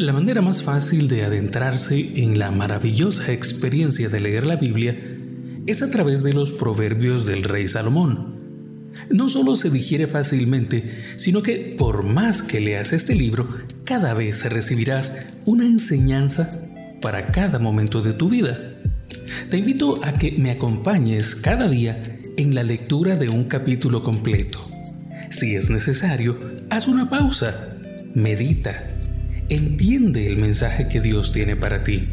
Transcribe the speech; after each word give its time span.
La 0.00 0.14
manera 0.14 0.40
más 0.40 0.62
fácil 0.62 1.08
de 1.08 1.24
adentrarse 1.24 2.22
en 2.22 2.38
la 2.38 2.50
maravillosa 2.50 3.34
experiencia 3.34 4.08
de 4.08 4.18
leer 4.18 4.46
la 4.46 4.56
Biblia 4.56 4.98
es 5.66 5.82
a 5.82 5.90
través 5.90 6.22
de 6.22 6.32
los 6.32 6.54
proverbios 6.54 7.26
del 7.26 7.42
rey 7.42 7.68
Salomón. 7.68 8.90
No 9.10 9.28
solo 9.28 9.56
se 9.56 9.68
digiere 9.68 10.06
fácilmente, 10.06 11.04
sino 11.16 11.42
que 11.42 11.76
por 11.78 12.02
más 12.02 12.42
que 12.42 12.60
leas 12.60 12.94
este 12.94 13.14
libro, 13.14 13.46
cada 13.84 14.14
vez 14.14 14.42
recibirás 14.50 15.18
una 15.44 15.66
enseñanza 15.66 16.50
para 17.02 17.26
cada 17.26 17.58
momento 17.58 18.00
de 18.00 18.14
tu 18.14 18.30
vida. 18.30 18.58
Te 19.50 19.58
invito 19.58 20.02
a 20.02 20.12
que 20.12 20.32
me 20.32 20.50
acompañes 20.50 21.34
cada 21.34 21.68
día 21.68 22.02
en 22.38 22.54
la 22.54 22.62
lectura 22.62 23.16
de 23.16 23.28
un 23.28 23.44
capítulo 23.44 24.02
completo. 24.02 24.66
Si 25.28 25.56
es 25.56 25.68
necesario, 25.68 26.38
haz 26.70 26.88
una 26.88 27.10
pausa, 27.10 27.76
medita 28.14 28.96
entiende 29.50 30.28
el 30.28 30.40
mensaje 30.40 30.88
que 30.88 31.00
Dios 31.00 31.32
tiene 31.32 31.56
para 31.56 31.82
ti. 31.82 32.08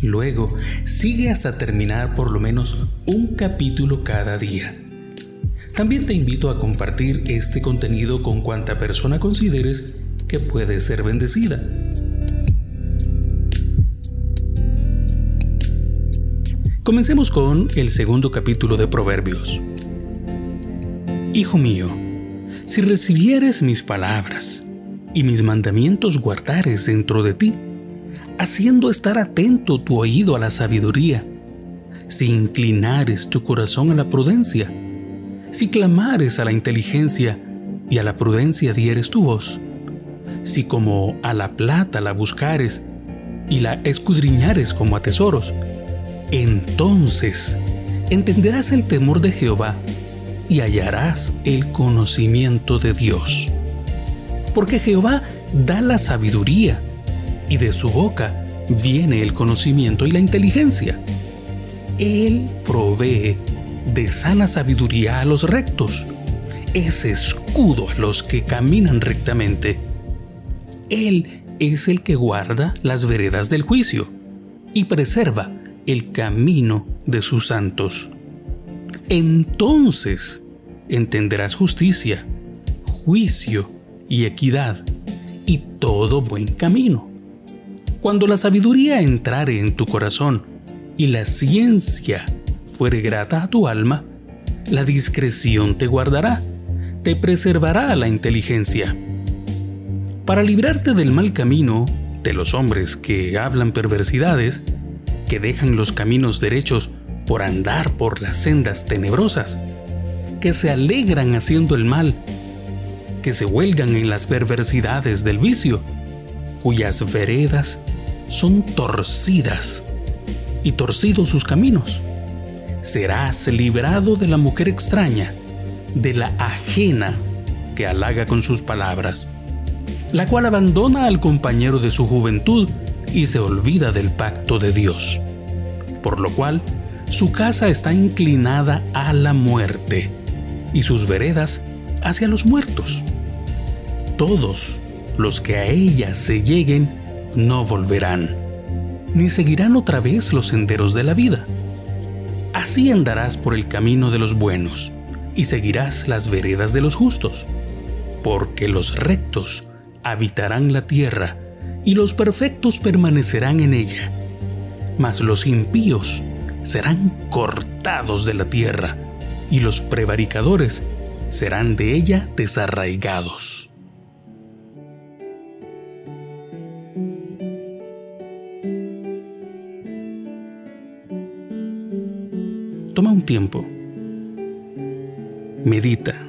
Luego, 0.00 0.48
sigue 0.84 1.28
hasta 1.28 1.58
terminar 1.58 2.14
por 2.14 2.30
lo 2.30 2.38
menos 2.38 2.86
un 3.04 3.34
capítulo 3.34 4.04
cada 4.04 4.38
día. 4.38 4.74
También 5.74 6.06
te 6.06 6.14
invito 6.14 6.50
a 6.50 6.58
compartir 6.58 7.24
este 7.26 7.60
contenido 7.60 8.22
con 8.22 8.42
cuanta 8.42 8.78
persona 8.78 9.18
consideres 9.18 9.96
que 10.28 10.38
puede 10.38 10.78
ser 10.80 11.02
bendecida. 11.02 11.60
Comencemos 16.84 17.30
con 17.30 17.68
el 17.74 17.90
segundo 17.90 18.30
capítulo 18.30 18.76
de 18.76 18.86
Proverbios. 18.86 19.60
Hijo 21.34 21.58
mío, 21.58 21.88
si 22.66 22.80
recibieres 22.80 23.62
mis 23.62 23.82
palabras 23.82 24.67
y 25.18 25.24
mis 25.24 25.42
mandamientos 25.42 26.20
guardares 26.20 26.86
dentro 26.86 27.24
de 27.24 27.34
ti, 27.34 27.52
haciendo 28.38 28.88
estar 28.88 29.18
atento 29.18 29.80
tu 29.80 29.98
oído 29.98 30.36
a 30.36 30.38
la 30.38 30.48
sabiduría, 30.48 31.24
si 32.06 32.26
inclinares 32.26 33.28
tu 33.28 33.42
corazón 33.42 33.90
a 33.90 33.96
la 33.96 34.08
prudencia, 34.08 34.72
si 35.50 35.70
clamares 35.70 36.38
a 36.38 36.44
la 36.44 36.52
inteligencia 36.52 37.36
y 37.90 37.98
a 37.98 38.04
la 38.04 38.14
prudencia 38.14 38.72
dieres 38.72 39.10
tu 39.10 39.24
voz, 39.24 39.58
si 40.44 40.62
como 40.62 41.18
a 41.24 41.34
la 41.34 41.56
plata 41.56 42.00
la 42.00 42.12
buscares 42.12 42.82
y 43.50 43.58
la 43.58 43.74
escudriñares 43.82 44.72
como 44.72 44.94
a 44.94 45.02
tesoros, 45.02 45.52
entonces 46.30 47.58
entenderás 48.08 48.70
el 48.70 48.84
temor 48.84 49.20
de 49.20 49.32
Jehová 49.32 49.74
y 50.48 50.60
hallarás 50.60 51.32
el 51.44 51.72
conocimiento 51.72 52.78
de 52.78 52.92
Dios 52.92 53.50
porque 54.58 54.80
Jehová 54.80 55.22
da 55.52 55.80
la 55.80 55.98
sabiduría, 55.98 56.80
y 57.48 57.58
de 57.58 57.70
su 57.70 57.90
boca 57.90 58.44
viene 58.68 59.22
el 59.22 59.32
conocimiento 59.32 60.04
y 60.04 60.10
la 60.10 60.18
inteligencia. 60.18 60.98
Él 62.00 62.50
provee 62.66 63.36
de 63.94 64.08
sana 64.08 64.48
sabiduría 64.48 65.20
a 65.20 65.24
los 65.24 65.44
rectos, 65.44 66.06
es 66.74 67.04
escudo 67.04 67.88
a 67.88 67.94
los 68.00 68.24
que 68.24 68.42
caminan 68.42 69.00
rectamente. 69.00 69.78
Él 70.90 71.44
es 71.60 71.86
el 71.86 72.02
que 72.02 72.16
guarda 72.16 72.74
las 72.82 73.06
veredas 73.06 73.50
del 73.50 73.62
juicio 73.62 74.08
y 74.74 74.86
preserva 74.86 75.52
el 75.86 76.10
camino 76.10 76.84
de 77.06 77.22
sus 77.22 77.46
santos. 77.46 78.10
Entonces 79.08 80.42
entenderás 80.88 81.54
justicia, 81.54 82.26
juicio 83.04 83.77
y 84.08 84.24
equidad 84.24 84.84
y 85.46 85.58
todo 85.78 86.22
buen 86.22 86.46
camino. 86.54 87.08
Cuando 88.00 88.26
la 88.26 88.36
sabiduría 88.36 89.00
entrare 89.00 89.60
en 89.60 89.74
tu 89.74 89.86
corazón 89.86 90.44
y 90.96 91.08
la 91.08 91.24
ciencia 91.24 92.24
fuere 92.70 93.00
grata 93.00 93.42
a 93.42 93.50
tu 93.50 93.66
alma, 93.66 94.04
la 94.70 94.84
discreción 94.84 95.78
te 95.78 95.86
guardará, 95.86 96.42
te 97.02 97.16
preservará 97.16 97.94
la 97.96 98.08
inteligencia. 98.08 98.94
Para 100.26 100.42
librarte 100.42 100.94
del 100.94 101.10
mal 101.10 101.32
camino, 101.32 101.86
de 102.22 102.34
los 102.34 102.54
hombres 102.54 102.96
que 102.96 103.38
hablan 103.38 103.72
perversidades, 103.72 104.62
que 105.26 105.40
dejan 105.40 105.76
los 105.76 105.92
caminos 105.92 106.40
derechos 106.40 106.90
por 107.26 107.42
andar 107.42 107.90
por 107.92 108.22
las 108.22 108.36
sendas 108.36 108.86
tenebrosas, 108.86 109.58
que 110.40 110.52
se 110.52 110.70
alegran 110.70 111.34
haciendo 111.34 111.74
el 111.74 111.84
mal 111.84 112.14
que 113.22 113.32
se 113.32 113.44
huelgan 113.44 113.96
en 113.96 114.08
las 114.08 114.26
perversidades 114.26 115.24
del 115.24 115.38
vicio, 115.38 115.80
cuyas 116.62 117.12
veredas 117.12 117.80
son 118.28 118.62
torcidas 118.62 119.82
y 120.62 120.72
torcidos 120.72 121.28
sus 121.28 121.44
caminos. 121.44 122.00
Serás 122.80 123.48
librado 123.48 124.16
de 124.16 124.28
la 124.28 124.36
mujer 124.36 124.68
extraña, 124.68 125.32
de 125.94 126.14
la 126.14 126.32
ajena 126.38 127.14
que 127.74 127.86
halaga 127.86 128.26
con 128.26 128.42
sus 128.42 128.62
palabras, 128.62 129.28
la 130.12 130.26
cual 130.26 130.46
abandona 130.46 131.06
al 131.06 131.20
compañero 131.20 131.78
de 131.78 131.90
su 131.90 132.06
juventud 132.06 132.68
y 133.12 133.26
se 133.26 133.38
olvida 133.38 133.92
del 133.92 134.10
pacto 134.10 134.58
de 134.58 134.72
Dios, 134.72 135.20
por 136.02 136.20
lo 136.20 136.30
cual 136.30 136.60
su 137.08 137.32
casa 137.32 137.68
está 137.68 137.92
inclinada 137.92 138.82
a 138.92 139.12
la 139.12 139.32
muerte 139.32 140.10
y 140.72 140.82
sus 140.82 141.06
veredas 141.06 141.62
hacia 142.02 142.28
los 142.28 142.44
muertos. 142.44 143.02
Todos 144.18 144.80
los 145.16 145.40
que 145.40 145.58
a 145.58 145.66
ella 145.66 146.12
se 146.12 146.42
lleguen 146.42 146.90
no 147.36 147.64
volverán, 147.64 148.36
ni 149.14 149.28
seguirán 149.28 149.76
otra 149.76 150.00
vez 150.00 150.32
los 150.32 150.48
senderos 150.48 150.92
de 150.92 151.04
la 151.04 151.14
vida. 151.14 151.46
Así 152.52 152.90
andarás 152.90 153.36
por 153.36 153.54
el 153.54 153.68
camino 153.68 154.10
de 154.10 154.18
los 154.18 154.34
buenos 154.34 154.90
y 155.36 155.44
seguirás 155.44 156.08
las 156.08 156.30
veredas 156.30 156.72
de 156.72 156.80
los 156.80 156.96
justos, 156.96 157.46
porque 158.24 158.66
los 158.66 158.96
rectos 158.96 159.70
habitarán 160.02 160.72
la 160.72 160.88
tierra 160.88 161.36
y 161.84 161.94
los 161.94 162.12
perfectos 162.12 162.80
permanecerán 162.80 163.60
en 163.60 163.72
ella, 163.72 164.10
mas 164.98 165.20
los 165.20 165.46
impíos 165.46 166.24
serán 166.64 167.10
cortados 167.30 168.24
de 168.24 168.34
la 168.34 168.46
tierra 168.46 168.96
y 169.48 169.60
los 169.60 169.80
prevaricadores 169.80 170.82
serán 171.28 171.76
de 171.76 171.94
ella 171.94 172.28
desarraigados. 172.34 173.70
Toma 182.98 183.12
un 183.12 183.22
tiempo. 183.22 183.64
Medita 185.64 186.27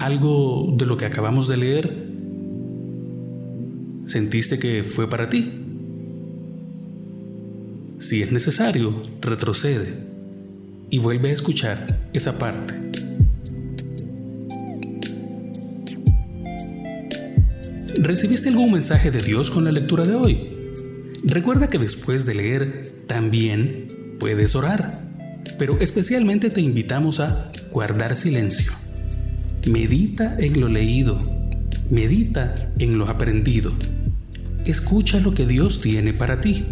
algo 0.00 0.74
de 0.76 0.86
lo 0.86 0.96
que 0.96 1.06
acabamos 1.06 1.46
de 1.48 1.56
leer 1.56 2.10
sentiste 4.10 4.58
que 4.58 4.82
fue 4.82 5.08
para 5.08 5.28
ti. 5.28 5.52
Si 8.00 8.22
es 8.22 8.32
necesario, 8.32 9.00
retrocede 9.20 9.94
y 10.90 10.98
vuelve 10.98 11.30
a 11.30 11.32
escuchar 11.32 12.08
esa 12.12 12.38
parte. 12.38 12.74
¿Recibiste 18.02 18.48
algún 18.48 18.72
mensaje 18.72 19.10
de 19.10 19.20
Dios 19.20 19.50
con 19.50 19.64
la 19.64 19.72
lectura 19.72 20.04
de 20.04 20.14
hoy? 20.14 20.48
Recuerda 21.22 21.68
que 21.68 21.78
después 21.78 22.24
de 22.24 22.34
leer 22.34 22.88
también 23.06 24.16
puedes 24.18 24.56
orar, 24.56 24.94
pero 25.58 25.78
especialmente 25.80 26.50
te 26.50 26.62
invitamos 26.62 27.20
a 27.20 27.52
guardar 27.70 28.16
silencio. 28.16 28.79
Medita 29.66 30.36
en 30.38 30.58
lo 30.58 30.68
leído, 30.68 31.18
medita 31.90 32.54
en 32.78 32.96
lo 32.96 33.08
aprendido. 33.08 33.72
Escucha 34.64 35.20
lo 35.20 35.32
que 35.32 35.46
Dios 35.46 35.82
tiene 35.82 36.14
para 36.14 36.40
ti. 36.40 36.64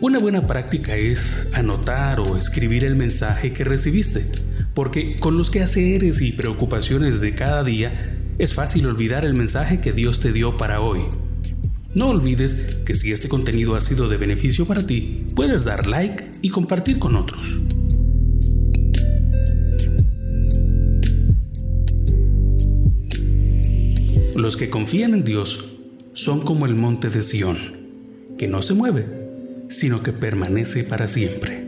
Una 0.00 0.18
buena 0.18 0.48
práctica 0.48 0.96
es 0.96 1.48
anotar 1.52 2.18
o 2.18 2.36
escribir 2.36 2.84
el 2.84 2.96
mensaje 2.96 3.52
que 3.52 3.62
recibiste, 3.62 4.26
porque 4.74 5.16
con 5.20 5.38
los 5.38 5.50
quehaceres 5.50 6.20
y 6.20 6.32
preocupaciones 6.32 7.20
de 7.20 7.34
cada 7.34 7.62
día 7.62 7.92
es 8.38 8.54
fácil 8.54 8.86
olvidar 8.86 9.24
el 9.24 9.36
mensaje 9.36 9.80
que 9.80 9.92
Dios 9.92 10.18
te 10.18 10.32
dio 10.32 10.56
para 10.56 10.80
hoy. 10.80 11.02
No 11.94 12.08
olvides 12.08 12.76
que 12.84 12.96
si 12.96 13.12
este 13.12 13.28
contenido 13.28 13.76
ha 13.76 13.80
sido 13.80 14.08
de 14.08 14.16
beneficio 14.16 14.66
para 14.66 14.84
ti, 14.84 15.26
puedes 15.36 15.64
dar 15.64 15.86
like 15.86 16.32
y 16.42 16.48
compartir 16.48 16.98
con 16.98 17.14
otros. 17.14 17.57
Los 24.38 24.56
que 24.56 24.70
confían 24.70 25.14
en 25.14 25.24
Dios 25.24 25.64
son 26.12 26.42
como 26.42 26.66
el 26.66 26.76
monte 26.76 27.08
de 27.08 27.22
Sión, 27.22 27.58
que 28.38 28.46
no 28.46 28.62
se 28.62 28.72
mueve, 28.72 29.04
sino 29.68 30.04
que 30.04 30.12
permanece 30.12 30.84
para 30.84 31.08
siempre. 31.08 31.67